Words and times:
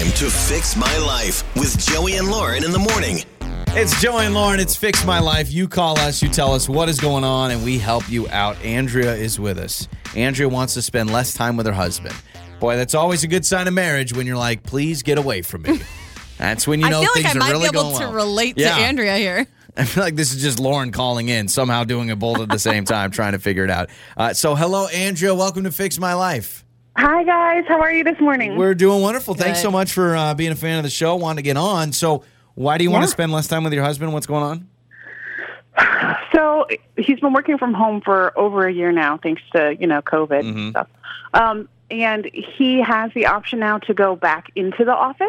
time 0.00 0.12
to 0.12 0.30
fix 0.30 0.76
my 0.76 0.96
life 0.98 1.44
with 1.56 1.78
Joey 1.78 2.14
and 2.16 2.30
Lauren 2.30 2.64
in 2.64 2.70
the 2.70 2.78
morning. 2.78 3.18
It's 3.72 4.00
Joey 4.00 4.24
and 4.24 4.34
Lauren. 4.34 4.58
It's 4.58 4.74
Fix 4.74 5.04
My 5.04 5.20
Life. 5.20 5.52
You 5.52 5.68
call 5.68 5.98
us, 5.98 6.22
you 6.22 6.28
tell 6.30 6.54
us 6.54 6.68
what 6.70 6.88
is 6.88 6.98
going 6.98 7.22
on, 7.22 7.50
and 7.50 7.62
we 7.62 7.78
help 7.78 8.08
you 8.10 8.26
out. 8.30 8.56
Andrea 8.64 9.14
is 9.14 9.38
with 9.38 9.58
us. 9.58 9.88
Andrea 10.16 10.48
wants 10.48 10.72
to 10.74 10.82
spend 10.82 11.12
less 11.12 11.34
time 11.34 11.56
with 11.56 11.66
her 11.66 11.72
husband. 11.72 12.14
Boy, 12.60 12.76
that's 12.76 12.94
always 12.94 13.24
a 13.24 13.28
good 13.28 13.44
sign 13.44 13.68
of 13.68 13.74
marriage 13.74 14.14
when 14.14 14.26
you're 14.26 14.38
like, 14.38 14.62
please 14.62 15.02
get 15.02 15.18
away 15.18 15.42
from 15.42 15.62
me. 15.62 15.80
That's 16.38 16.66
when 16.66 16.80
you 16.80 16.88
know 16.88 17.00
I 17.00 17.04
feel 17.04 17.12
things 17.14 17.24
like 17.26 17.34
I 17.34 17.36
are 17.36 17.40
might 17.40 17.50
really 17.50 17.70
be 17.70 17.78
able 17.78 17.92
to 17.92 17.98
well. 17.98 18.12
relate 18.14 18.54
Yeah. 18.56 18.76
to 18.76 18.82
Andrea 18.82 19.16
here. 19.18 19.46
I 19.76 19.84
feel 19.84 20.02
like 20.02 20.16
this 20.16 20.34
is 20.34 20.40
just 20.40 20.58
Lauren 20.58 20.92
calling 20.92 21.28
in, 21.28 21.46
somehow 21.46 21.84
doing 21.84 22.08
it 22.08 22.18
both 22.18 22.40
at 22.40 22.48
the 22.48 22.58
same 22.58 22.86
time, 22.86 23.10
trying 23.10 23.32
to 23.32 23.38
figure 23.38 23.64
it 23.64 23.70
out. 23.70 23.90
Uh, 24.16 24.32
so, 24.32 24.54
hello, 24.54 24.88
Andrea. 24.88 25.34
Welcome 25.34 25.64
to 25.64 25.70
Fix 25.70 25.98
My 25.98 26.14
Life. 26.14 26.64
Hi 27.02 27.24
guys, 27.24 27.64
how 27.66 27.80
are 27.80 27.90
you 27.90 28.04
this 28.04 28.20
morning? 28.20 28.56
We're 28.58 28.74
doing 28.74 29.00
wonderful. 29.00 29.32
Thanks 29.32 29.62
so 29.62 29.70
much 29.70 29.90
for 29.90 30.14
uh, 30.14 30.34
being 30.34 30.52
a 30.52 30.54
fan 30.54 30.76
of 30.76 30.82
the 30.84 30.90
show. 30.90 31.16
Wanted 31.16 31.36
to 31.36 31.42
get 31.44 31.56
on. 31.56 31.92
So, 31.92 32.24
why 32.56 32.76
do 32.76 32.84
you 32.84 32.90
want 32.90 33.04
to 33.04 33.08
spend 33.08 33.32
less 33.32 33.46
time 33.46 33.64
with 33.64 33.72
your 33.72 33.82
husband? 33.82 34.12
What's 34.12 34.26
going 34.26 34.42
on? 34.42 34.68
so 36.34 36.66
he's 36.98 37.18
been 37.18 37.32
working 37.32 37.56
from 37.56 37.72
home 37.72 38.02
for 38.02 38.38
over 38.38 38.66
a 38.66 38.72
year 38.72 38.92
now, 38.92 39.16
thanks 39.16 39.40
to 39.54 39.74
you 39.80 39.86
know 39.86 40.02
COVID 40.02 40.42
Mhm. 40.42 40.56
and 40.56 40.70
stuff. 40.72 40.88
Um, 41.32 41.70
and 41.90 42.30
he 42.34 42.82
has 42.82 43.10
the 43.14 43.24
option 43.26 43.60
now 43.60 43.78
to 43.78 43.94
go 43.94 44.14
back 44.14 44.50
into 44.54 44.84
the 44.84 44.94
office, 44.94 45.26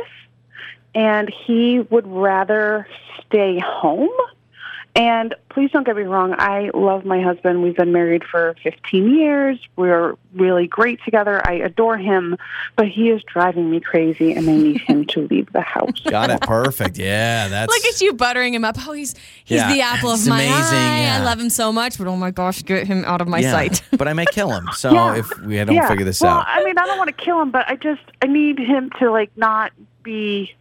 and 0.94 1.30
he 1.48 1.80
would 1.90 2.06
rather 2.06 2.86
stay 3.26 3.60
home. 3.66 4.10
And 4.94 5.34
please 5.50 5.72
don't 5.72 5.86
get 5.86 5.96
me 5.96 6.04
wrong, 6.04 6.36
I 6.38 6.70
love 6.74 7.06
my 7.06 7.22
husband. 7.22 7.64
We've 7.64 7.76
been 7.76 7.94
married 7.94 8.24
for 8.26 8.56
15 8.62 9.16
years. 9.16 9.58
We're 9.78 10.16
really 10.34 10.68
great 10.68 11.02
together. 11.06 11.42
I 11.48 11.54
adore 11.54 11.98
him, 11.98 12.36
but 12.76 12.90
he 12.90 13.10
is 13.10 13.24
driving 13.24 13.72
me 13.72 13.80
crazy, 13.80 14.34
and 14.34 14.50
I 14.50 14.54
need 14.54 14.82
him 14.82 15.06
to 15.08 15.22
leave 15.28 15.52
the 15.54 15.62
house. 15.62 16.00
Got 16.02 16.30
it. 16.30 16.42
Perfect. 16.42 16.98
Yeah, 16.98 17.48
that's. 17.48 17.72
Look 17.72 17.86
at 17.86 18.02
you 18.02 18.14
buttering 18.14 18.54
him 18.54 18.66
up. 18.66 18.76
Oh, 18.86 18.92
he's 18.92 19.16
he's 19.46 19.58
Yeah, 19.60 19.72
the 19.74 19.80
apple 19.82 20.10
of 20.10 20.28
my 20.28 20.42
amazing, 20.42 20.78
eye. 20.78 21.02
yeah. 21.04 21.18
I 21.22 21.24
love 21.24 21.40
him 21.40 21.50
so 21.50 21.72
much, 21.72 21.98
but 21.98 22.08
oh 22.08 22.18
my 22.18 22.32
gosh, 22.32 22.62
get 22.64 22.86
him 22.86 23.06
out 23.06 23.22
of 23.22 23.30
my 23.30 23.40
yeah, 23.40 23.52
sight. 23.52 23.84
but 23.98 24.10
I 24.10 24.14
may 24.14 24.26
kill 24.26 24.52
him. 24.52 24.68
So 24.74 24.92
Yeah. 24.94 25.16
if 25.16 25.40
we 25.40 25.56
don't 25.64 25.88
figure 25.88 26.04
this 26.06 26.20
well, 26.20 26.40
out 26.40 26.46
I 26.50 26.66
mean, 26.66 26.78
I 26.78 26.86
don't 26.86 26.98
want 26.98 27.08
to 27.16 27.24
kill 27.24 27.42
him, 27.42 27.50
but 27.52 27.66
I 27.70 27.76
just 27.78 28.02
I 28.22 28.28
need 28.28 28.60
him 28.60 28.90
to 29.00 29.10
like 29.10 29.32
not 29.38 29.72
be 30.04 30.54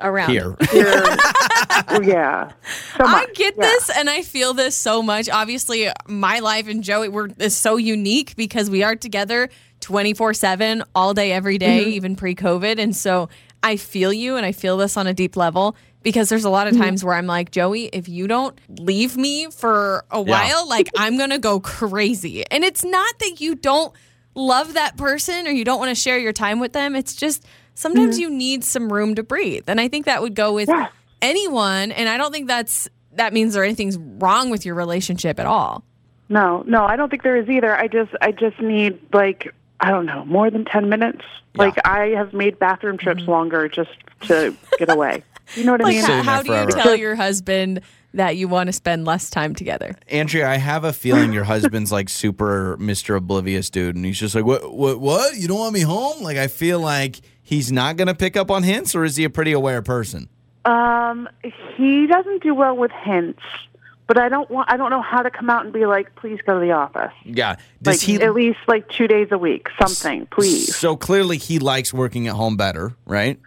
Around 0.00 0.30
here, 0.30 0.54
here. 0.70 0.92
yeah. 2.02 2.52
So 2.96 3.04
I 3.04 3.26
get 3.34 3.54
Yeah. 3.56 3.62
this 3.66 3.90
and 3.90 4.08
I 4.08 4.22
feel 4.22 4.54
this 4.54 4.76
so 4.76 5.02
much. 5.02 5.28
Obviously, 5.28 5.88
my 6.06 6.38
life 6.40 6.68
and 6.68 6.82
Joey 6.82 7.08
we're 7.08 7.28
is 7.38 7.56
so 7.56 7.76
unique 7.76 8.34
because 8.36 8.70
we 8.70 8.82
are 8.82 8.96
together 8.96 9.48
24/7 9.80 10.82
all 10.94 11.14
day 11.14 11.32
every 11.32 11.58
day, 11.58 11.80
Mm-hmm. 11.82 11.90
even 11.92 12.16
pre-COVID. 12.16 12.78
And 12.78 12.94
so 12.96 13.28
I 13.62 13.76
feel 13.76 14.12
you 14.12 14.36
and 14.36 14.46
I 14.46 14.52
feel 14.52 14.76
this 14.76 14.96
on 14.96 15.06
a 15.06 15.14
deep 15.14 15.36
level 15.36 15.76
because 16.02 16.28
there's 16.28 16.44
a 16.44 16.50
lot 16.50 16.66
of 16.66 16.74
Mm-hmm. 16.74 16.82
times 16.82 17.04
where 17.04 17.14
I'm 17.14 17.26
like, 17.26 17.50
"Joey, 17.50 17.86
if 17.86 18.08
you 18.08 18.26
don't 18.28 18.58
leave 18.68 19.16
me 19.16 19.48
for 19.50 20.04
a 20.10 20.20
while, 20.20 20.68
like 20.68 20.88
I'm 20.96 21.16
going 21.16 21.30
to 21.30 21.38
go 21.38 21.60
crazy." 21.60 22.44
And 22.50 22.64
it's 22.64 22.84
not 22.84 23.18
that 23.18 23.40
you 23.40 23.54
don't 23.54 23.92
love 24.34 24.74
that 24.74 24.96
person 24.96 25.46
or 25.46 25.50
you 25.50 25.64
don't 25.64 25.78
want 25.80 25.88
to 25.90 25.94
share 25.94 26.18
your 26.18 26.32
time 26.32 26.60
with 26.60 26.72
them. 26.72 26.94
It's 26.94 27.14
just 27.14 27.44
sometimes 27.74 28.18
you 28.18 28.30
need 28.30 28.62
some 28.64 28.92
room 28.92 29.14
to 29.16 29.22
breathe. 29.24 29.64
And 29.66 29.80
I 29.80 29.88
think 29.88 30.06
that 30.06 30.22
would 30.22 30.34
go 30.34 30.52
with 30.54 30.68
Mm-hmm. 30.68 30.80
Yeah. 30.80 30.88
Anyone 31.22 31.92
and 31.92 32.08
I 32.08 32.16
don't 32.16 32.32
think 32.32 32.48
that's 32.48 32.88
that 33.12 33.32
means 33.32 33.54
there 33.54 33.64
anything's 33.64 33.98
wrong 33.98 34.50
with 34.50 34.64
your 34.64 34.74
relationship 34.74 35.38
at 35.38 35.46
all. 35.46 35.84
No, 36.28 36.62
no, 36.66 36.84
I 36.84 36.96
don't 36.96 37.08
think 37.08 37.22
there 37.22 37.36
is 37.36 37.48
either. 37.48 37.74
I 37.74 37.88
just 37.88 38.12
I 38.20 38.32
just 38.32 38.60
need 38.60 38.98
like 39.12 39.54
I 39.80 39.90
don't 39.90 40.06
know 40.06 40.24
more 40.24 40.50
than 40.50 40.64
ten 40.64 40.88
minutes. 40.88 41.22
Yeah. 41.54 41.64
Like 41.64 41.86
I 41.86 42.08
have 42.08 42.32
made 42.32 42.58
bathroom 42.58 42.98
trips 42.98 43.22
mm-hmm. 43.22 43.30
longer 43.30 43.68
just 43.68 43.90
to 44.22 44.54
get 44.78 44.90
away. 44.90 45.24
You 45.54 45.64
know 45.64 45.72
what 45.72 45.84
I 45.84 45.88
mean? 45.88 46.04
How, 46.04 46.22
how 46.22 46.42
do 46.42 46.52
you 46.52 46.66
tell 46.66 46.94
your 46.94 47.14
husband 47.14 47.80
that 48.12 48.36
you 48.36 48.48
want 48.48 48.66
to 48.68 48.72
spend 48.72 49.06
less 49.06 49.30
time 49.30 49.54
together? 49.54 49.96
Andrea, 50.08 50.48
I 50.48 50.56
have 50.56 50.84
a 50.84 50.92
feeling 50.92 51.32
your 51.32 51.44
husband's 51.44 51.90
like 51.90 52.10
super 52.10 52.76
Mr. 52.78 53.16
Oblivious 53.16 53.70
dude, 53.70 53.96
and 53.96 54.04
he's 54.04 54.18
just 54.18 54.34
like, 54.34 54.44
"What? 54.44 54.74
What? 54.74 55.00
What? 55.00 55.36
You 55.36 55.48
don't 55.48 55.58
want 55.58 55.72
me 55.72 55.80
home?" 55.80 56.22
Like, 56.22 56.36
I 56.36 56.48
feel 56.48 56.80
like 56.80 57.20
he's 57.42 57.72
not 57.72 57.96
gonna 57.96 58.14
pick 58.14 58.36
up 58.36 58.50
on 58.50 58.62
hints, 58.62 58.94
or 58.94 59.04
is 59.04 59.16
he 59.16 59.24
a 59.24 59.30
pretty 59.30 59.52
aware 59.52 59.80
person? 59.80 60.28
Um, 60.68 61.28
he 61.76 62.06
doesn't 62.06 62.42
do 62.42 62.54
well 62.54 62.76
with 62.76 62.90
hints, 62.90 63.42
but 64.06 64.18
I 64.18 64.28
don't 64.28 64.50
want 64.50 64.70
I 64.70 64.76
don't 64.76 64.90
know 64.90 65.00
how 65.00 65.22
to 65.22 65.30
come 65.30 65.48
out 65.48 65.64
and 65.64 65.72
be 65.72 65.86
like, 65.86 66.14
please 66.16 66.40
go 66.46 66.60
to 66.60 66.60
the 66.60 66.72
office. 66.72 67.12
Yeah. 67.24 67.56
Does 67.80 67.96
like 67.96 68.00
he? 68.00 68.22
at 68.22 68.34
least 68.34 68.58
like 68.66 68.88
two 68.90 69.06
days 69.06 69.28
a 69.30 69.38
week, 69.38 69.68
something, 69.80 70.26
please. 70.26 70.76
So 70.76 70.96
clearly, 70.96 71.38
he 71.38 71.58
likes 71.58 71.94
working 71.94 72.28
at 72.28 72.34
home 72.34 72.56
better, 72.56 72.94
right? 73.06 73.40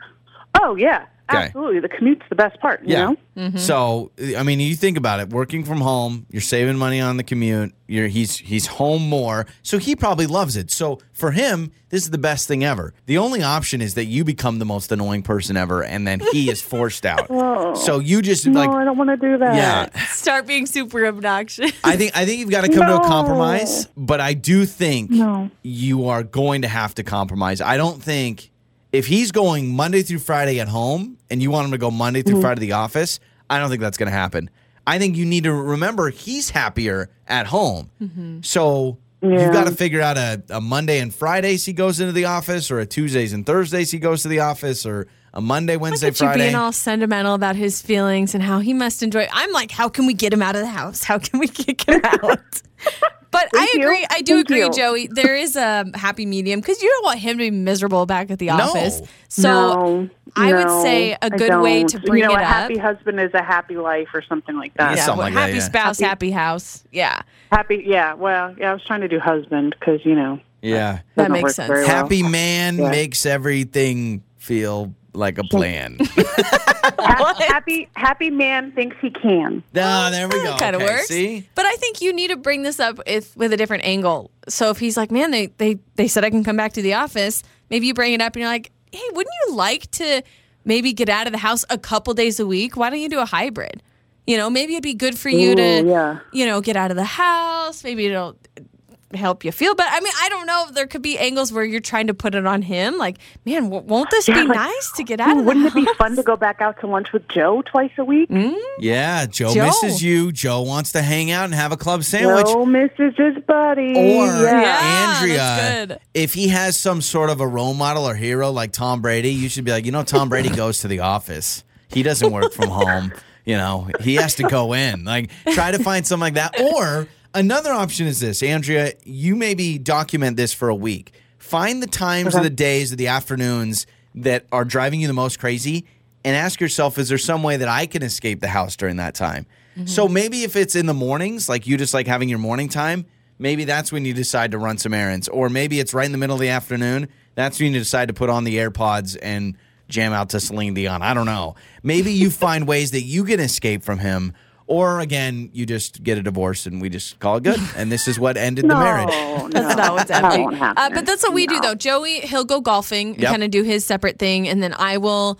Oh 0.59 0.75
yeah, 0.75 1.05
Okay. 1.34 1.46
absolutely. 1.46 1.80
The 1.80 1.90
commute's 1.90 2.24
the 2.30 2.36
best 2.36 2.59
part. 2.59 2.84
You 2.84 2.96
know. 2.96 3.16
Mm-hmm. 3.38 3.58
So 3.58 4.12
I 4.38 4.44
mean, 4.44 4.59
you 4.59 4.75
think 4.75 4.97
about 4.97 5.19
it: 5.19 5.30
working 5.30 5.64
from 5.64 5.81
home, 5.81 6.25
you're 6.30 6.42
saving 6.42 6.78
money 6.78 7.00
on 7.02 7.18
the 7.18 7.24
commute. 7.24 7.74
You're 7.88 8.08
he's 8.08 8.38
he's 8.38 8.68
home 8.68 9.08
more, 9.09 9.46
so 9.64 9.78
he 9.78 9.96
probably 9.96 10.28
loves 10.28 10.56
it. 10.56 10.72
So 10.72 11.00
for 11.14 11.31
him, 11.31 11.72
this 11.90 12.03
is 12.03 12.09
the 12.12 12.18
best 12.18 12.47
thing 12.47 12.64
ever. 12.64 12.94
The 13.06 13.18
only 13.18 13.44
option 13.44 13.81
is 13.81 13.96
that 13.96 14.06
you 14.06 14.24
become 14.24 14.59
the 14.59 14.66
most 14.66 14.92
annoying 14.94 15.24
person 15.24 15.58
ever, 15.58 15.84
and 15.84 16.08
then 16.08 16.22
he 16.31 16.50
is 16.50 16.62
forced 16.62 17.06
out. 17.06 17.28
Oh. 17.53 17.74
So 17.74 18.00
you 18.00 18.22
just 18.22 18.46
No, 18.48 18.59
like, 18.59 18.69
I 18.69 18.84
don't 18.86 18.98
want 18.98 19.09
to 19.09 19.18
do 19.18 19.38
that. 19.40 19.56
yeah. 19.56 20.06
Start 20.08 20.46
being 20.48 20.66
super 20.66 21.06
obnoxious. 21.06 21.72
I 21.84 21.96
think 21.98 22.16
I 22.16 22.25
think 22.25 22.40
you've 22.40 22.50
got 22.50 22.62
to 22.66 22.69
come 22.69 22.86
to 22.88 22.96
a 22.98 23.08
compromise, 23.08 23.88
but 23.98 24.19
I 24.22 24.34
do 24.34 24.66
think 24.66 25.09
No. 25.12 25.50
you 25.63 26.08
are 26.08 26.24
going 26.24 26.62
to 26.63 26.68
have 26.68 26.96
to 26.96 27.03
compromise. 27.03 27.62
I 27.62 27.78
don't 27.78 28.02
think 28.02 28.50
if 28.91 29.07
he's 29.07 29.31
going 29.31 29.74
Monday 29.74 30.02
through 30.02 30.19
Friday 30.19 30.59
at 30.59 30.68
home 30.68 31.18
and 31.29 31.41
you 31.41 31.52
want 31.52 31.66
him 31.66 31.72
to 31.72 31.78
go 31.78 31.91
Monday 31.91 32.22
through 32.22 32.35
mm-hmm. 32.35 32.41
Friday 32.41 32.59
to 32.62 32.68
the 32.68 32.74
office, 32.74 33.19
I 33.50 33.59
don't 33.59 33.69
think 33.69 33.81
that's 33.81 33.97
going 33.97 34.12
to 34.12 34.18
happen. 34.18 34.50
I 34.85 35.00
think 35.00 35.16
you 35.16 35.25
need 35.25 35.44
to 35.44 35.53
remember 35.53 36.09
he's 36.09 36.50
happier 36.50 37.09
at 37.28 37.47
home. 37.47 37.90
Mm-hmm. 38.01 38.41
So 38.41 38.97
you've 39.22 39.53
got 39.53 39.68
to 39.68 39.75
figure 39.75 40.01
out 40.01 40.18
a, 40.18 40.44
a 40.50 40.59
Monday 40.59 41.00
and 41.00 41.13
Fridays 41.13 41.66
he 41.66 41.74
goes 41.74 42.00
into 42.00 42.13
the 42.13 42.25
office, 42.25 42.72
or 42.72 42.80
a 42.80 42.85
Tuesdays 42.85 43.34
and 43.34 43.46
Thursdays 43.46 43.91
he 43.91 44.00
goes 44.00 44.24
to 44.24 44.28
the 44.28 44.40
office, 44.40 44.85
or 44.85 45.07
a 45.34 45.41
Monday, 45.41 45.78
Wednesday, 45.78 46.07
Look 46.07 46.16
at 46.16 46.19
you 46.19 46.28
Friday. 46.28 46.44
being 46.46 46.56
all 46.56 46.72
sentimental 46.72 47.35
about 47.35 47.56
his 47.56 47.81
feelings 47.81 48.34
and 48.34 48.44
how 48.44 48.59
he 48.59 48.74
must 48.74 49.03
enjoy. 49.03 49.28
I'm 49.31 49.51
like, 49.51 49.72
how 49.72 49.88
can 49.88 50.06
we 50.06 50.13
get 50.13 50.34
him 50.34 50.41
out 50.41 50.56
of 50.56 50.62
the 50.62 50.68
house? 50.68 51.03
How 51.03 51.19
can 51.19 51.40
we 51.40 51.47
kick 51.47 51.84
him 51.84 52.01
out? 52.03 52.62
But 53.31 53.46
I 53.56 53.66
Thank 53.66 53.74
you. 53.75 53.81
agree. 53.84 54.06
I 54.12 54.22
do 54.22 54.36
Thank 54.36 54.46
agree, 54.47 54.59
you. 54.59 54.72
Joey. 54.72 55.08
There 55.08 55.36
is 55.36 55.56
a 55.56 55.86
happy 55.96 56.25
medium 56.25 56.59
because 56.59 56.81
you 56.84 56.90
don't 56.90 57.06
want 57.06 57.19
him 57.19 57.38
to 57.38 57.44
be 57.46 57.52
miserable 57.52 58.06
back 58.06 58.30
at 58.30 58.40
the 58.40 58.50
office. 58.50 59.02
So 59.30 59.50
no, 59.50 60.09
I 60.36 60.53
would 60.53 60.84
say 60.84 61.18
a 61.22 61.30
good 61.30 61.62
way 61.62 61.80
don't. 61.80 61.90
to 61.92 62.00
bring 62.02 62.24
you 62.24 62.28
know, 62.28 62.36
it 62.36 62.42
a 62.42 62.46
happy 62.46 62.78
up. 62.78 62.96
husband 62.96 63.22
is 63.22 63.34
a 63.34 63.42
happy 63.42 63.78
life 63.78 64.09
or 64.14 64.22
something 64.22 64.58
like 64.58 64.74
that. 64.74 64.92
Yeah, 64.92 64.96
yeah, 64.97 65.06
something 65.06 65.18
well, 65.19 65.28
like 65.28 65.34
that, 65.36 65.40
happy 65.42 65.53
yeah. 65.53 65.59
spouse, 65.64 66.00
Happy- 66.00 66.09
happy 66.09 66.31
house. 66.31 66.84
Yeah, 66.92 67.22
Happy, 67.53 67.84
yeah. 67.86 68.14
Well, 68.14 68.53
yeah. 68.58 68.72
I 68.72 68.74
was 68.74 68.84
trying 68.86 69.02
to 69.02 69.08
do 69.08 69.19
husband 69.19 69.75
because 69.80 70.06
you 70.06 70.16
know 70.16 70.40
yeah. 70.62 71.00
that 71.16 71.30
doesn't 71.30 71.31
makes 71.31 71.56
sense. 71.56 71.69
well. 71.69 71.88
Happy 71.88 72.24
man 72.24 72.78
Yeah. 72.78 72.90
makes 72.92 73.25
everything 73.25 74.24
feel 74.38 74.94
like 75.13 75.38
a 75.38 75.44
plan. 75.44 75.97
Happy, 76.99 77.89
happy 77.95 78.29
man 78.29 78.72
thinks 78.72 78.95
he 79.01 79.09
can. 79.09 79.63
Ah, 79.75 80.09
there 80.11 80.27
we 80.27 80.35
go. 80.35 80.55
kind 80.57 80.75
of 80.75 80.81
Okay, 80.81 80.91
works. 80.94 81.07
See? 81.07 81.47
But 81.55 81.66
I 81.66 81.75
think 81.75 82.01
you 82.01 82.13
need 82.13 82.29
to 82.29 82.38
bring 82.38 82.63
this 82.63 82.79
up 82.79 82.99
if, 83.05 83.35
with 83.35 83.53
a 83.53 83.57
different 83.57 83.85
angle. 83.85 84.31
So 84.47 84.69
if 84.69 84.79
he's 84.79 84.97
like, 84.97 85.11
man, 85.11 85.31
they, 85.31 85.47
they, 85.57 85.79
they 85.95 86.07
said 86.07 86.23
I 86.23 86.29
can 86.29 86.44
come 86.44 86.57
back 86.57 86.73
to 86.73 86.81
the 86.81 86.94
office, 86.94 87.44
maybe 87.69 87.88
you 87.88 87.94
bring 87.94 88.13
it 88.13 88.21
up 88.21 88.35
and 88.35 88.41
you're 88.41 88.50
like, 88.50 88.71
hey, 88.91 89.03
wouldn't 89.11 89.33
you 89.47 89.55
like 89.55 89.89
to 89.91 90.21
maybe 90.66 90.94
get 90.94 91.09
out 91.09 91.27
of 91.27 91.33
the 91.33 91.39
house 91.39 91.66
a 91.69 91.77
couple 91.77 92.13
days 92.13 92.39
a 92.39 92.45
week? 92.45 92.77
Why 92.77 92.89
don't 92.89 93.00
you 93.00 93.09
do 93.09 93.19
a 93.19 93.25
hybrid? 93.25 93.81
You 94.27 94.38
know, 94.38 94.50
maybe 94.50 94.73
it'd 94.73 94.83
be 94.83 94.94
good 94.94 95.17
for 95.17 95.29
you 95.29 95.55
to, 95.55 95.83
yeah. 95.83 96.19
you 96.31 96.45
know, 96.45 96.61
get 96.61 96.75
out 96.75 96.91
of 96.91 96.97
the 96.97 97.03
house. 97.03 97.83
Maybe 97.83 98.05
it'll 98.05 98.38
help 99.16 99.44
you 99.45 99.51
feel 99.51 99.75
But 99.75 99.88
I 99.89 99.99
mean, 99.99 100.13
I 100.22 100.29
don't 100.29 100.45
know. 100.45 100.67
There 100.73 100.88
could 100.88 101.01
be 101.01 101.17
angles 101.17 101.51
where 101.53 101.63
you're 101.63 101.79
trying 101.81 102.07
to 102.07 102.13
put 102.13 102.35
it 102.35 102.45
on 102.45 102.61
him. 102.61 102.97
Like, 102.97 103.17
man, 103.45 103.63
w- 103.69 103.83
won't 103.83 104.09
this 104.11 104.27
Yeah, 104.27 104.41
be 104.41 104.47
like, 104.47 104.55
nice 104.57 104.91
to 104.97 105.03
get 105.03 105.19
out 105.19 105.29
Ooh, 105.29 105.31
of 105.31 105.38
the 105.38 105.44
wouldn't 105.44 105.65
house? 105.69 105.75
it 105.75 105.86
be 105.86 105.94
fun 105.95 106.15
to 106.15 106.24
go 106.24 106.36
back 106.36 106.62
out 106.62 106.80
to 106.81 106.88
lunch 106.88 107.12
with 107.13 107.27
Joe 107.27 107.62
twice 107.63 107.91
a 107.97 108.03
week? 108.06 108.30
Mm-hmm. 108.30 108.56
Yeah, 108.80 109.25
Joe, 109.25 109.53
Joe. 109.53 109.65
misses 109.65 110.01
you. 110.03 110.31
Joe 110.31 110.62
wants 110.62 110.91
to 110.94 111.01
hang 111.01 111.31
out 111.31 111.45
and 111.45 111.53
have 111.53 111.71
a 111.71 111.77
club 111.77 112.03
sandwich. 112.03 112.45
Joe 112.47 112.65
misses 112.65 113.13
his 113.18 113.38
buddy. 113.45 113.91
Or 113.95 114.25
yeah. 114.25 114.62
Yeah, 114.62 115.18
Andrea, 115.19 115.38
that's 115.38 115.88
good. 115.88 116.00
if 116.13 116.33
he 116.33 116.50
has 116.50 116.77
some 116.77 117.01
sort 117.01 117.30
of 117.30 117.41
a 117.41 117.47
role 117.47 117.74
model 117.74 118.07
or 118.07 118.15
hero 118.15 118.51
like 118.51 118.71
Tom 118.71 119.01
Brady, 119.01 119.31
you 119.31 119.50
should 119.50 119.65
be 119.65 119.71
like, 119.71 119.86
you 119.86 119.91
know, 119.91 120.03
Tom 120.03 120.30
Brady 120.30 120.50
goes 120.56 120.80
to 120.81 120.88
the 120.88 121.00
office. 121.00 121.63
He 121.89 122.03
doesn't 122.03 122.31
work 122.31 122.53
from 122.53 122.69
home. 122.69 123.12
You 123.44 123.57
know, 123.57 123.89
he 124.01 124.15
has 124.15 124.36
to 124.36 124.44
go 124.44 124.74
in. 124.74 125.03
Like, 125.03 125.31
try 125.53 125.71
to 125.71 125.80
find 125.83 126.06
something 126.06 126.21
like 126.21 126.33
that. 126.36 126.59
Or 126.62 127.07
another 127.33 127.72
option 127.72 128.07
is 128.07 128.19
this, 128.19 128.44
Andrea. 128.44 128.94
You 129.04 129.36
maybe 129.36 129.78
document 129.78 130.38
this 130.38 130.54
for 130.54 130.69
a 130.69 130.75
week. 130.75 131.13
Find 131.38 131.81
the 131.81 131.88
times 131.88 132.36
of 132.36 132.44
the 132.44 132.50
days 132.50 132.94
or 132.94 132.95
the 132.95 133.07
afternoons 133.07 133.86
that 134.16 134.45
are 134.51 134.66
driving 134.66 135.01
you 135.01 135.07
the 135.07 135.13
most 135.13 135.39
crazy, 135.39 135.86
and 136.24 136.36
ask 136.36 136.62
yourself, 136.62 136.98
is 136.98 137.10
there 137.10 137.18
some 137.18 137.44
way 137.44 137.57
that 137.57 137.68
I 137.68 137.86
can 137.86 138.04
escape 138.04 138.42
the 138.42 138.48
house 138.48 138.75
during 138.75 138.98
that 138.98 139.16
time? 139.16 139.45
Mm-hmm. 139.75 139.88
So 139.88 140.07
maybe 140.07 140.44
if 140.44 140.56
it's 140.56 140.75
in 140.75 140.86
the 140.86 140.94
mornings, 140.94 141.50
like 141.50 141.66
you 141.66 141.78
just 141.78 141.94
like 141.94 142.07
having 142.07 142.30
your 142.30 142.39
morning 142.39 142.69
time, 142.69 143.06
maybe 143.39 143.66
that's 143.66 143.92
when 143.92 144.06
you 144.06 144.13
decide 144.13 144.51
to 144.51 144.57
run 144.57 144.77
some 144.77 144.94
errands. 144.94 145.27
Or 145.30 145.50
maybe 145.50 145.80
it's 145.80 145.94
right 145.94 146.06
in 146.06 146.12
the 146.12 146.18
middle 146.18 146.36
of 146.36 146.42
the 146.42 146.50
afternoon. 146.50 147.07
That's 147.36 147.60
when 147.60 147.74
you 147.74 147.80
decide 147.80 148.10
to 148.10 148.13
put 148.13 148.30
on 148.30 148.44
the 148.44 148.57
AirPods 148.57 149.18
and 149.22 149.57
jam 149.88 150.13
out 150.13 150.30
to 150.30 150.39
Celine 150.39 150.74
Dion. 150.74 151.01
I 151.01 151.13
don't 151.13 151.25
know. 151.25 151.56
Maybe 151.84 152.13
you 152.13 152.30
find 152.31 152.68
ways 152.68 152.92
that 152.92 153.01
you 153.01 153.24
can 153.24 153.39
escape 153.39 153.84
from 153.84 154.00
him. 154.00 154.34
Or 154.71 155.01
again, 155.01 155.50
you 155.51 155.65
just 155.65 156.01
get 156.01 156.18
a 156.18 156.23
divorce 156.23 156.65
and 156.65 156.81
we 156.81 156.88
just 156.89 157.19
call 157.19 157.35
it 157.38 157.44
good. 157.44 157.59
And 157.75 157.91
this 157.91 158.07
is 158.07 158.18
what 158.18 158.38
ended 158.38 158.63
the 158.63 158.68
no, 158.75 158.79
marriage. 158.79 159.09
no, 159.09 159.50
That's 159.51 159.75
not 159.75 159.94
what's 159.94 160.07
that 160.09 160.23
happening. 160.23 160.45
won't 160.57 160.62
Uh, 160.79 160.89
but 160.94 161.06
that's 161.06 161.23
what 161.23 161.33
we 161.33 161.45
do, 161.45 161.59
though. 161.59 161.75
Joey, 161.75 162.21
he'll 162.21 162.45
go 162.45 162.62
golfing 162.62 163.09
and 163.15 163.19
Yep. 163.21 163.29
kind 163.31 163.44
of 163.44 163.51
do 163.51 163.63
his 163.63 163.83
separate 163.85 164.18
thing, 164.18 164.47
and 164.47 164.63
then 164.63 164.73
I 164.73 164.97
will 164.97 165.38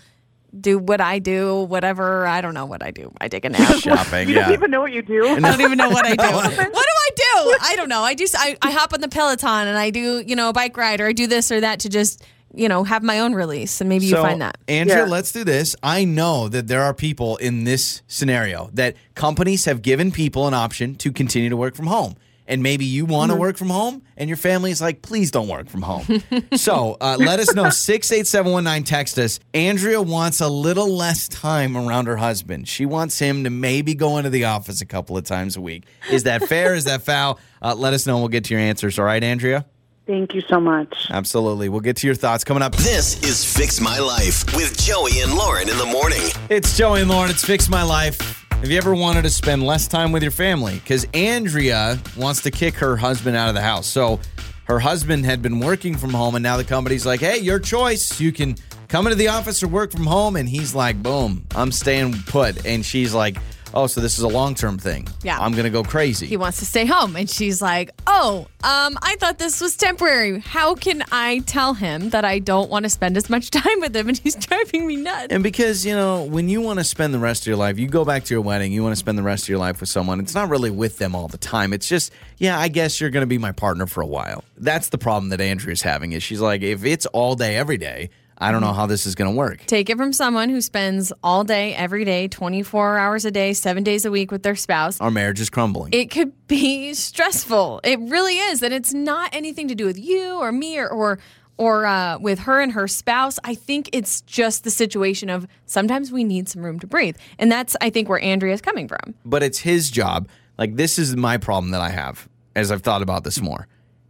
do 0.60 0.78
what 0.78 1.00
I 1.00 1.20
do, 1.20 1.64
whatever. 1.64 2.28
I 2.28 2.42
don't 2.42 2.54
know 2.54 2.66
what 2.66 2.84
I 2.84 2.92
do. 2.92 3.14
I 3.22 3.30
take 3.30 3.46
a 3.46 3.50
nap. 3.50 3.74
Shopping, 3.80 4.28
You 4.28 4.36
yeah. 4.36 4.44
don't 4.48 4.54
even 4.54 4.70
know 4.72 4.82
what 4.82 4.92
you 4.92 5.02
do. 5.02 5.26
I 5.26 5.40
don't 5.40 5.62
even 5.62 5.78
know 5.78 5.90
what 5.90 6.06
I 6.06 6.14
do. 6.16 6.26
what 6.36 6.50
do 6.58 6.60
I 6.60 7.10
do? 7.16 7.58
I 7.62 7.74
don't 7.78 7.88
know. 7.88 8.02
I 8.02 8.16
just 8.16 8.36
I, 8.38 8.58
I 8.62 8.72
hop 8.72 8.94
on 8.94 9.00
the 9.00 9.08
Peloton 9.08 9.68
and 9.70 9.78
I 9.78 9.92
do 9.92 10.20
you 10.28 10.36
know 10.36 10.50
a 10.50 10.54
bike 10.54 10.76
ride 10.76 11.00
or 11.00 11.08
I 11.08 11.14
do 11.14 11.26
this 11.28 11.54
or 11.54 11.62
that 11.62 11.80
to 11.82 11.90
just 11.90 12.22
you 12.54 12.68
know 12.68 12.84
have 12.84 13.04
my 13.04 13.20
own 13.20 13.34
release 13.34 13.82
and 13.82 13.90
maybe 13.90 14.06
you 14.06 14.16
find 14.16 14.42
that. 14.42 14.58
Andrea, 14.68 15.00
Yeah. 15.00 15.06
let's 15.06 15.32
do 15.32 15.44
this. 15.44 15.76
I 15.84 16.06
know 16.06 16.48
that 16.50 16.68
there 16.68 16.82
are 16.84 16.94
people 16.94 17.38
in 17.38 17.64
this 17.64 18.02
scenario 18.08 18.70
that 18.74 18.96
companies 19.16 19.66
have 19.66 19.82
given 19.82 20.12
people 20.12 20.48
an 20.48 20.54
option 20.54 20.96
to 20.96 21.12
continue 21.12 21.50
to 21.50 21.58
work 21.58 21.76
from 21.76 21.88
home. 21.88 22.16
And 22.48 22.62
maybe 22.62 22.84
you 22.84 23.06
want 23.06 23.30
to 23.30 23.34
Mm-hmm. 23.36 23.42
work 23.42 23.56
from 23.56 23.70
home, 23.70 24.02
and 24.18 24.28
your 24.28 24.36
family 24.36 24.72
is 24.72 24.82
like, 24.82 25.02
please 25.02 25.32
don't 25.32 25.48
work 25.48 25.70
from 25.70 25.84
home. 25.84 26.22
so 26.56 26.98
uh, 27.00 27.16
let 27.18 27.40
us 27.40 27.54
know. 27.54 27.70
68719, 27.70 28.84
text 28.84 29.18
us. 29.20 29.40
Andrea 29.54 30.02
wants 30.02 30.42
a 30.42 30.50
little 30.50 30.90
less 30.90 31.30
time 31.30 31.78
around 31.78 32.08
her 32.08 32.18
husband. 32.18 32.68
She 32.68 32.86
wants 32.86 33.18
him 33.20 33.46
to 33.46 33.50
maybe 33.50 33.94
go 33.96 34.18
into 34.18 34.30
the 34.32 34.46
office 34.46 34.82
a 34.82 34.86
couple 34.86 35.16
of 35.16 35.24
times 35.24 35.56
a 35.56 35.62
week. 35.62 35.86
Is 36.12 36.24
that 36.24 36.44
fair? 36.50 36.74
is 36.76 36.84
that 36.86 37.04
foul? 37.04 37.40
Uh, 37.62 37.74
let 37.76 37.94
us 37.94 38.06
know, 38.06 38.16
and 38.16 38.22
we'll 38.24 38.30
get 38.30 38.44
to 38.46 38.54
your 38.54 38.60
answers. 38.62 39.00
All 39.00 39.06
right, 39.06 39.24
Andrea? 39.24 39.66
Thank 40.08 40.34
you 40.34 40.42
so 40.42 40.60
much. 40.60 41.08
Absolutely. 41.12 41.70
We'll 41.70 41.80
get 41.82 41.98
to 41.98 42.08
your 42.08 42.16
thoughts 42.16 42.44
coming 42.44 42.64
up. 42.64 42.76
This 42.76 43.22
is 43.24 43.46
Fix 43.46 43.80
My 43.80 44.00
Life 44.00 44.44
with 44.56 44.78
Joey 44.78 45.22
and 45.22 45.34
Lauren 45.36 45.70
in 45.70 45.78
the 45.78 45.86
morning. 45.86 46.22
It's 46.50 46.76
Joey 46.76 47.02
and 47.02 47.10
Lauren. 47.10 47.30
It's 47.30 47.46
Fix 47.46 47.70
My 47.70 47.84
Life. 47.84 48.46
Have 48.52 48.70
you 48.70 48.78
ever 48.78 48.96
wanted 48.96 49.22
to 49.24 49.30
spend 49.30 49.64
less 49.64 49.88
time 49.88 50.12
with 50.12 50.24
your 50.24 50.32
family? 50.32 50.76
Because 50.76 51.08
Andrea 51.14 52.00
wants 52.18 52.42
to 52.42 52.52
kick 52.52 52.76
her 52.76 52.98
husband 52.98 53.38
out 53.38 53.50
of 53.50 53.56
the 53.56 53.62
house. 53.62 53.88
So 53.88 54.20
her 54.66 54.80
husband 54.80 55.26
had 55.26 55.42
been 55.42 55.60
working 55.60 55.96
from 55.96 56.12
home, 56.12 56.36
and 56.36 56.44
now 56.44 56.58
the 56.58 56.64
company's 56.64 57.06
like, 57.06 57.20
hey, 57.20 57.38
your 57.38 57.60
choice. 57.60 58.20
You 58.20 58.32
can 58.32 58.56
come 58.88 59.06
into 59.06 59.18
the 59.18 59.28
office 59.28 59.62
or 59.62 59.68
work 59.68 59.92
from 59.92 60.06
home. 60.06 60.36
And 60.36 60.50
he's 60.50 60.74
like, 60.74 61.02
boom, 61.02 61.46
I'm 61.56 61.72
staying 61.72 62.14
put. 62.24 62.66
And 62.66 62.84
she's 62.84 63.14
like, 63.14 63.38
oh, 63.74 63.88
so 63.88 64.02
this 64.02 64.18
is 64.18 64.24
a 64.24 64.28
long 64.28 64.56
term 64.56 64.78
thing. 64.78 65.08
Yeah. 65.24 65.40
I'm 65.40 65.52
going 65.52 65.64
to 65.66 65.70
go 65.70 65.84
crazy. 65.84 66.28
He 66.28 66.38
wants 66.38 66.60
to 66.60 66.66
stay 66.66 66.86
home 66.86 67.16
and 67.16 67.30
she's 67.30 67.62
like, 67.62 67.92
"Oh, 68.08 68.48
um 68.64 68.98
I 69.02 69.16
thought 69.20 69.38
this 69.40 69.62
was 69.62 69.76
temporary. 69.76 70.40
How 70.40 70.76
can 70.76 71.04
I 71.12 71.40
tell 71.46 71.74
him 71.74 72.10
that 72.12 72.26
I 72.26 72.40
don't 72.40 72.70
want 72.70 72.84
to 72.84 72.90
spend 72.90 73.18
as 73.18 73.30
much 73.30 73.50
time 73.62 73.80
with 73.80 73.96
him 73.96 74.10
and 74.10 74.18
he's 74.18 74.36
driving 74.36 74.88
me 74.88 74.96
nuts?" 74.98 75.28
And 75.32 75.44
because, 75.44 75.86
you 75.86 75.94
know, 75.94 76.24
when 76.24 76.50
you 76.50 76.62
want 76.62 76.80
to 76.80 76.84
spend 76.84 77.14
the 77.14 77.20
rest 77.20 77.44
of 77.44 77.48
your 77.48 77.58
life, 77.58 77.80
you 77.80 77.88
go 77.88 78.06
back 78.06 78.24
to 78.26 78.34
your 78.34 78.42
wedding, 78.42 78.72
you 78.72 78.84
want 78.84 78.94
to 78.94 79.00
spend 79.00 79.18
the 79.18 79.24
rest 79.24 79.44
of 79.44 79.50
your 79.50 79.60
life 79.60 79.80
with 79.80 79.90
someone, 79.90 80.20
it's 80.20 80.36
not 80.36 80.50
really 80.50 80.72
with 80.72 80.98
them 80.98 81.16
all 81.16 81.28
the 81.28 81.38
time. 81.38 81.74
It's 81.74 81.88
just, 81.88 82.12
yeah, 82.38 82.60
I 82.60 82.68
guess 82.68 83.00
you're 83.00 83.10
going 83.10 83.22
to 83.22 83.28
be 83.28 83.38
my 83.38 83.52
partner 83.52 83.86
for 83.88 84.02
a 84.02 84.08
while. 84.08 84.44
That's 84.58 84.90
the 84.90 84.98
problem 84.98 85.30
that 85.30 85.42
Andrea's 85.42 85.82
having 85.82 86.12
is 86.12 86.24
she's 86.24 86.40
like, 86.42 86.62
if 86.62 86.84
it's 86.86 87.06
all 87.08 87.36
day, 87.36 87.56
every 87.58 87.78
day, 87.78 88.10
I 88.42 88.52
don't 88.52 88.62
know 88.62 88.74
how 88.74 88.88
this 88.88 89.06
is 89.06 89.16
going 89.16 89.32
to 89.32 89.38
work. 89.38 89.66
Take 89.68 89.90
it 89.90 89.98
from 89.98 90.12
someone 90.14 90.50
who 90.50 90.62
spends 90.62 91.14
all 91.24 91.44
day, 91.44 91.76
every 91.76 92.04
day, 92.06 92.28
24 92.28 92.98
hours 92.98 93.24
a 93.24 93.32
day, 93.32 93.54
7 93.54 93.84
days 93.84 94.04
a 94.06 94.12
week 94.12 94.32
with 94.32 94.44
their 94.44 94.56
spouse. 94.56 95.00
Our 95.00 95.12
marriage 95.12 95.40
is 95.40 95.50
crumbling. 95.50 95.94
it 95.94 96.10
could 96.12 96.34
be 96.48 96.94
stressful. 96.96 97.82
It 97.84 98.00
really 98.00 98.38
is, 98.38 98.62
and 98.64 98.74
it's 98.74 98.94
not 98.94 99.30
anything 99.34 99.68
to 99.68 99.76
do 99.76 99.86
with 99.86 100.00
you 100.00 100.38
or 100.40 100.52
me 100.52 100.80
or 100.80 100.90
or, 100.90 101.20
or 101.58 101.86
uh, 101.86 102.18
with 102.20 102.40
her 102.40 102.60
and 102.60 102.72
her 102.72 102.88
spouse. 102.88 103.38
I 103.44 103.54
think 103.54 103.90
it's 103.94 104.22
just 104.22 104.64
the 104.64 104.72
situation 104.72 105.30
of 105.30 105.46
sometimes 105.66 106.12
we 106.12 106.24
need 106.24 106.50
some 106.50 106.64
room 106.64 106.80
to 106.80 106.88
breathe, 106.88 107.18
and 107.38 107.52
that's 107.52 107.76
I 107.80 107.90
think 107.92 108.10
where 108.10 108.20
Andrea's 108.20 108.62
coming 108.62 108.88
from. 108.88 109.14
but 109.24 109.44
it's 109.44 109.60
his 109.60 109.92
job. 109.92 110.28
Like 110.58 110.76
this 110.76 110.98
is 110.98 111.16
my 111.16 111.38
problem 111.38 111.72
that 111.72 111.82
I 111.82 111.90
have 111.90 112.28
as 112.56 112.72
I've 112.72 112.82
thought 112.82 113.02
about 113.04 113.24
this 113.24 113.40
more. 113.40 113.68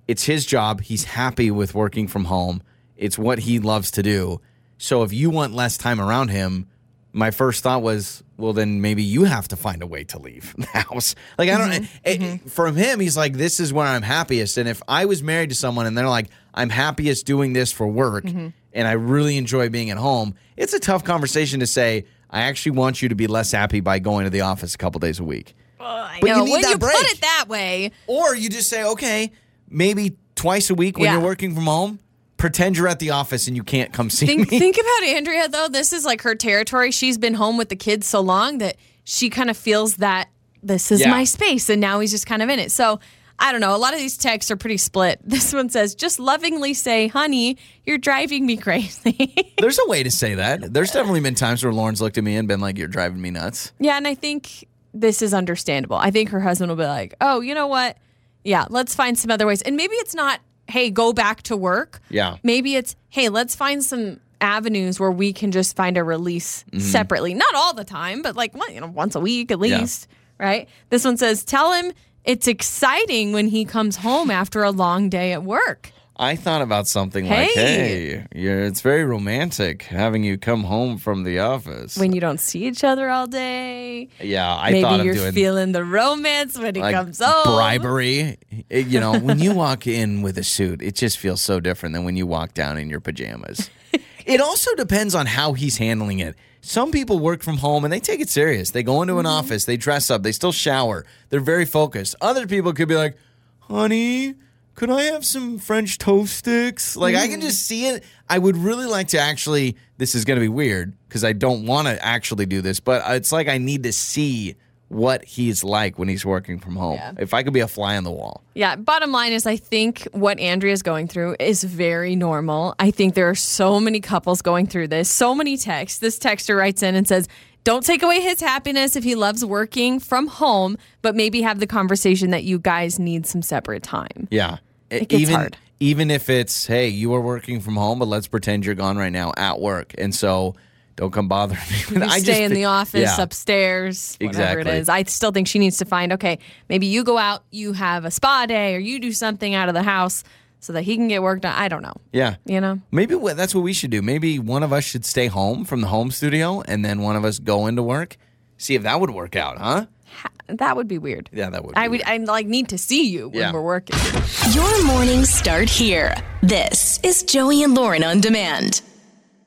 It's 0.08 0.24
his 0.24 0.46
job. 0.46 0.82
He's 0.82 1.04
happy 1.04 1.52
with 1.52 1.76
working 1.76 2.08
from 2.08 2.26
home. 2.26 2.64
It's 3.02 3.18
what 3.18 3.40
he 3.40 3.60
loves 3.60 3.92
to 3.92 4.04
do. 4.04 4.40
So 4.78 5.04
if 5.04 5.12
you 5.12 5.30
want 5.30 5.54
less 5.54 5.78
time 5.78 6.00
around 6.00 6.30
him, 6.30 6.68
my 7.14 7.32
first 7.32 7.62
thought 7.64 7.82
was, 7.82 8.24
well, 8.38 8.54
then 8.54 8.80
maybe 8.80 9.04
you 9.04 9.26
have 9.26 9.48
to 9.50 9.56
find 9.58 9.82
a 9.84 9.88
way 9.88 10.04
to 10.06 10.20
leave 10.20 10.54
the 10.58 10.66
house. 10.68 11.16
Like 11.38 11.50
I 11.50 11.58
don't. 11.58 11.72
Mm-hmm. 11.72 12.10
Mm-hmm. 12.24 12.46
it- 12.48 12.52
from 12.52 12.76
him, 12.76 13.00
he's 13.00 13.18
like, 13.18 13.34
this 13.34 13.60
is 13.60 13.74
where 13.74 13.86
I'm 13.86 14.02
happiest. 14.04 14.58
And 14.58 14.70
if 14.70 14.82
I 14.88 15.06
was 15.06 15.22
married 15.22 15.50
to 15.50 15.56
someone 15.56 15.86
and 15.88 15.98
they're 15.98 16.08
like, 16.08 16.28
I'm 16.54 16.70
happiest 16.70 17.26
doing 17.26 17.54
this 17.54 17.72
for 17.72 17.88
work, 17.88 18.24
mm-hmm. 18.24 18.50
and 18.74 18.88
I 18.88 18.94
really 18.94 19.36
enjoy 19.38 19.70
being 19.70 19.90
at 19.90 19.98
home, 19.98 20.36
it's 20.56 20.74
a 20.74 20.80
tough 20.80 21.04
conversation 21.04 21.60
to 21.60 21.68
say. 21.68 22.06
I 22.34 22.44
actually 22.44 22.78
want 22.78 23.02
you 23.02 23.10
to 23.10 23.16
be 23.16 23.28
less 23.28 23.52
happy 23.52 23.82
by 23.82 24.00
going 24.00 24.24
to 24.24 24.30
the 24.30 24.40
office 24.42 24.74
a 24.74 24.78
couple 24.78 25.00
days 25.00 25.20
a 25.20 25.24
week. 25.26 25.54
I 25.82 26.18
But 26.22 26.30
you 26.30 26.46
need 26.46 26.52
when 26.54 26.62
that 26.62 26.70
you 26.72 26.78
break. 26.78 26.96
put 26.96 27.12
it 27.12 27.20
that 27.22 27.46
way. 27.50 27.92
Or 28.08 28.34
you 28.34 28.48
just 28.48 28.70
say, 28.70 28.86
okay, 28.86 29.34
maybe 29.70 30.16
twice 30.36 30.70
a 30.70 30.74
week 30.76 30.96
when 30.98 31.06
Yeah. 31.06 31.16
you're 31.16 31.24
working 31.26 31.54
from 31.54 31.66
home, 31.66 32.00
pretend 32.42 32.76
you're 32.76 32.88
at 32.90 33.00
the 33.00 33.12
office 33.12 33.48
and 33.48 33.56
you 33.56 33.64
can't 33.64 33.94
come 33.94 34.10
see 34.10 34.26
Think 34.26 34.52
me. 34.52 34.60
think 34.60 34.76
about 34.78 35.04
Andrea 35.08 35.48
though. 35.48 35.68
This 35.70 35.94
is 35.94 36.04
like 36.04 36.22
her 36.24 36.36
territory. 36.36 36.92
She's 36.92 37.18
been 37.18 37.36
home 37.36 37.56
with 37.58 37.70
the 37.70 37.76
kids 37.76 38.08
so 38.08 38.20
long 38.20 38.58
that 38.58 38.76
she 39.06 39.30
kind 39.30 39.50
of 39.50 39.56
feels 39.56 39.98
that 39.98 40.30
this 40.64 40.92
is 40.92 41.02
Yeah. 41.02 41.10
my 41.12 41.24
space, 41.24 41.70
and 41.70 41.80
now 41.80 42.00
he's 42.02 42.12
just 42.12 42.26
kind 42.26 42.42
of 42.42 42.50
in 42.50 42.60
it. 42.60 42.72
So. 42.72 43.00
I 43.44 43.52
don't 43.52 43.62
know. 43.62 43.76
A 43.76 43.78
lot 43.78 43.94
of 43.96 44.00
these 44.00 44.18
texts 44.18 44.52
are 44.52 44.56
pretty 44.56 44.78
split. 44.78 45.20
This 45.26 45.52
one 45.52 45.68
says, 45.70 45.96
just 45.96 46.20
lovingly 46.20 46.76
say, 46.76 47.08
honey, 47.08 47.58
you're 47.88 47.98
driving 47.98 48.46
me 48.46 48.56
crazy. 48.56 49.34
There's 49.58 49.80
a 49.80 49.90
way 49.90 50.04
to 50.04 50.12
say 50.12 50.36
that. 50.36 50.72
There's 50.72 50.92
definitely 50.92 51.22
been 51.22 51.34
times 51.34 51.64
where 51.64 51.74
Lauren's 51.74 52.02
looked 52.02 52.20
at 52.20 52.24
me 52.24 52.36
and 52.36 52.48
been 52.48 52.60
like, 52.60 52.78
you're 52.78 52.88
driving 52.88 53.20
me 53.20 53.32
nuts. 53.32 53.72
Yeah, 53.80 53.98
and 53.98 54.08
I 54.08 54.14
think 54.14 54.68
this 54.94 55.24
is 55.24 55.34
understandable. 55.34 55.96
I 55.96 56.12
think 56.12 56.30
her 56.30 56.40
husband 56.40 56.70
will 56.70 56.76
be 56.76 56.84
like, 56.86 57.16
"Oh, 57.20 57.40
you 57.40 57.56
know 57.56 57.66
what? 57.66 57.98
Yeah, 58.44 58.66
let's 58.70 58.94
find 58.94 59.18
some 59.18 59.32
other 59.32 59.48
ways." 59.48 59.64
And 59.64 59.76
maybe 59.76 59.96
it's 59.96 60.14
not, 60.14 60.40
"Hey, 60.72 60.90
go 60.90 61.14
back 61.14 61.44
to 61.44 61.56
work." 61.56 62.00
Yeah. 62.10 62.38
Maybe 62.44 62.76
it's, 62.76 62.96
"Hey, 63.10 63.30
let's 63.30 63.56
find 63.56 63.84
some 63.84 64.20
avenues 64.40 65.00
where 65.00 65.12
we 65.12 65.34
can 65.34 65.52
just 65.52 65.76
find 65.76 65.98
a 65.98 66.04
release 66.04 66.64
mm-hmm. 66.72 66.80
separately. 66.80 67.34
Not 67.36 67.54
all 67.54 67.74
the 67.74 67.84
time, 67.84 68.22
but 68.24 68.36
like, 68.36 68.54
you 68.74 68.82
know, 68.82 68.88
once 68.88 69.16
a 69.16 69.20
week 69.20 69.52
at 69.52 69.60
Yeah. 69.60 69.80
least, 69.80 70.08
right?" 70.40 70.68
This 70.90 71.06
one 71.06 71.18
says, 71.18 71.44
"Tell 71.44 71.74
him 71.74 71.92
it's 72.24 72.48
exciting 72.48 73.34
when 73.34 73.48
he 73.48 73.66
comes 73.66 73.98
home 73.98 74.32
after 74.32 74.64
a 74.64 74.72
long 74.72 75.10
day 75.10 75.34
at 75.34 75.44
work." 75.44 75.92
I 76.22 76.36
thought 76.36 76.62
about 76.62 76.88
something 76.88 77.28
like, 77.28 77.50
Hey. 77.50 77.56
hey, 78.20 78.26
you're, 78.36 78.60
it's 78.62 78.82
very 78.82 79.04
romantic 79.04 79.82
having 79.84 80.24
you 80.24 80.38
come 80.38 80.64
home 80.64 81.00
from 81.00 81.24
the 81.24 81.40
office. 81.40 81.98
When 81.98 82.14
you 82.14 82.22
don't 82.22 82.40
see 82.40 82.66
each 82.68 82.84
other 82.84 83.10
all 83.10 83.26
day, 83.26 84.08
yeah, 84.22 84.56
I 84.56 84.70
maybe 84.72 84.82
thought 84.84 85.00
of 85.00 85.06
you're 85.08 85.32
feeling 85.32 85.72
the 85.72 85.84
romance 85.84 86.60
when 86.60 86.76
he 86.76 86.82
like 86.82 86.94
comes 86.94 87.20
home. 87.20 87.56
bribery. 87.56 88.38
It- 88.70 88.86
you 88.86 89.00
know, 89.00 89.18
when 89.20 89.40
you 89.40 89.54
walk 89.56 89.88
in 89.88 90.22
with 90.22 90.38
a 90.38 90.44
suit, 90.44 90.84
it 90.84 90.94
just 90.94 91.18
feels 91.18 91.42
so 91.42 91.60
different 91.60 91.94
than 91.94 92.04
when 92.04 92.16
you 92.16 92.28
walk 92.28 92.54
down 92.54 92.78
in 92.78 92.88
your 92.88 93.00
pajamas. 93.00 93.72
it 94.26 94.40
also 94.40 94.76
depends 94.76 95.16
on 95.16 95.26
how 95.26 95.54
he's 95.54 95.78
handling 95.78 96.20
it. 96.20 96.36
Some 96.62 96.92
people 96.92 97.18
work 97.18 97.42
from 97.42 97.58
home 97.58 97.84
and 97.84 97.92
they 97.92 98.00
take 98.00 98.20
it 98.20 98.30
serious. 98.30 98.70
They 98.70 98.84
go 98.84 99.02
into 99.02 99.18
an 99.18 99.26
Mm-hmm. 99.26 99.34
office, 99.46 99.66
they 99.66 99.76
dress 99.78 100.12
up, 100.12 100.22
they 100.22 100.32
still 100.34 100.52
shower. 100.52 101.04
They're 101.30 101.40
very 101.40 101.66
focused. 101.66 102.16
Other 102.22 102.46
people 102.46 102.74
could 102.74 102.88
be 102.88 102.96
like, 102.96 103.18
"Honey, 103.62 104.36
could 104.82 104.90
I 104.90 105.04
have 105.04 105.24
some 105.24 105.60
French 105.60 105.98
toast 106.00 106.36
sticks?" 106.36 106.98
Like 106.98 107.16
I 107.16 107.28
can 107.28 107.40
Mm. 107.40 107.44
just 107.44 107.68
see 107.68 107.86
it. 107.86 108.04
I 108.28 108.40
would 108.40 108.58
really 108.58 108.88
like 108.88 109.10
to 109.10 109.20
actually 109.20 109.76
this 110.00 110.16
is 110.16 110.26
going 110.26 110.38
to 110.38 110.42
be 110.42 110.50
weird 110.50 110.94
because 111.08 111.24
I 111.24 111.34
don't 111.34 111.68
want 111.68 111.88
to 111.88 112.04
actually 112.04 112.48
do 112.48 112.62
this, 112.62 112.80
but 112.80 113.04
it's 113.16 113.32
like 113.32 113.48
I 113.48 113.60
need 113.60 113.84
to 113.84 113.94
see 113.94 114.56
what 114.88 115.24
he's 115.24 115.64
like 115.64 115.98
when 116.00 116.10
he's 116.10 116.26
working 116.26 116.60
from 116.60 116.76
home. 116.76 116.96
Yeah. 116.96 117.14
If 117.20 117.34
I 117.34 117.44
could 117.44 117.54
be 117.54 117.60
a 117.62 117.68
fly 117.68 117.96
on 117.96 118.04
the 118.04 118.12
wall. 118.12 118.44
Yeah, 118.56 118.76
bottom 118.76 119.12
line 119.14 119.32
is 119.32 119.46
I 119.46 119.56
think 119.56 120.06
what 120.12 120.38
Andrea's 120.40 120.82
going 120.82 121.08
through 121.08 121.36
is 121.40 121.64
very 121.64 122.16
normal. 122.16 122.76
I 122.80 122.92
think 122.92 123.14
there 123.14 123.30
are 123.30 123.36
so 123.36 123.80
many 123.80 124.02
couples 124.02 124.42
going 124.42 124.68
through 124.68 124.90
this, 124.90 125.10
so 125.10 125.34
many 125.36 125.56
texts. 125.56 126.00
This 126.00 126.20
texter 126.20 126.58
writes 126.58 126.84
in 126.84 126.96
and 126.96 127.08
says, 127.08 127.30
don't 127.64 127.86
take 127.86 128.02
away 128.04 128.20
his 128.22 128.42
happiness 128.42 128.96
if 128.98 129.04
he 129.06 129.14
loves 129.16 129.46
working 129.46 130.00
from 130.00 130.28
home, 130.28 130.78
but 131.04 131.16
maybe 131.16 131.42
have 131.44 131.60
the 131.60 131.68
conversation 131.68 132.32
that 132.32 132.44
you 132.44 132.58
guys 132.60 132.98
need 133.00 133.26
some 133.28 133.44
separate 133.44 133.84
time. 133.84 134.28
Yeah. 134.32 134.58
It 134.92 135.12
even 135.14 135.36
hard. 135.36 135.58
even 135.80 136.12
if 136.12 136.30
it's 136.30 136.66
hey, 136.68 136.88
you 136.90 137.14
are 137.14 137.22
working 137.22 137.60
from 137.62 137.76
home, 137.76 138.00
but 138.00 138.08
let's 138.08 138.28
pretend 138.28 138.66
you're 138.66 138.76
gone 138.76 138.98
right 138.98 139.12
now 139.12 139.32
at 139.38 139.60
work, 139.60 139.94
and 139.98 140.14
so 140.14 140.56
don't 140.98 141.12
come 141.12 141.28
bother 141.28 141.56
me. 141.90 141.96
You 141.98 142.04
I 142.04 142.08
just 142.20 142.26
stay 142.26 142.44
in 142.44 142.54
the 142.54 142.66
office, 142.66 143.02
Yeah. 143.18 143.22
upstairs, 143.24 144.18
whatever 144.22 144.60
Exactly. 144.60 144.78
it 144.78 144.82
is. 144.82 144.90
I 144.90 145.04
still 145.04 145.32
think 145.32 145.48
she 145.48 145.58
needs 145.58 145.78
to 145.78 145.86
find, 145.86 146.14
okay, 146.14 146.38
maybe 146.70 146.86
you 146.88 147.04
go 147.04 147.18
out, 147.18 147.44
you 147.52 147.74
have 147.74 148.06
a 148.06 148.12
spa 148.12 148.46
day, 148.46 148.76
or 148.76 148.80
you 148.80 149.00
do 149.00 149.12
something 149.12 149.56
out 149.56 149.68
of 149.70 149.74
the 149.74 149.84
house 149.84 150.24
so 150.60 150.74
that 150.74 150.84
he 150.84 150.96
can 150.96 151.08
get 151.08 151.24
work 151.24 151.42
done. 151.42 151.56
I 151.58 151.70
don't 151.70 151.82
know. 151.82 151.94
Yeah. 152.12 152.36
You 152.46 152.62
know? 152.62 152.80
Maybe 152.92 153.16
that's 153.34 153.56
what 153.56 153.62
we 153.62 153.74
should 153.74 153.90
do. 153.90 154.02
Maybe 154.04 154.38
one 154.38 154.62
of 154.62 154.72
us 154.74 154.84
should 154.84 155.06
stay 155.06 155.26
home 155.28 155.66
from 155.66 155.82
the 155.82 155.88
home 155.88 156.12
studio, 156.12 156.62
and 156.68 156.86
then 156.86 157.02
one 157.02 157.16
of 157.16 157.26
us 157.26 157.40
go 157.40 157.66
into 157.68 157.82
work. 157.82 158.18
See 158.58 158.76
if 158.76 158.84
that 158.84 159.00
would 159.00 159.10
work 159.10 159.36
out, 159.36 159.58
huh? 159.58 159.86
That 160.48 160.76
would 160.76 160.88
be 160.88 160.98
weird. 160.98 161.30
Yeah, 161.32 161.50
that 161.50 161.64
would. 161.64 161.78
I 161.78 161.88
would 161.88 162.02
weird. 162.06 162.08
I 162.08 162.18
like 162.18 162.46
need 162.46 162.70
to 162.70 162.78
see 162.78 163.08
you 163.10 163.30
when 163.30 163.40
Yeah. 163.40 163.54
we're 163.54 163.62
working. 163.62 163.98
Your 164.52 164.84
mornings 164.86 165.30
start 165.30 165.70
here. 165.70 166.14
This 166.44 167.00
is 167.04 167.24
Joey 167.24 167.64
and 167.64 167.74
Lauren 167.74 168.04
on 168.04 168.20
demand. 168.20 168.82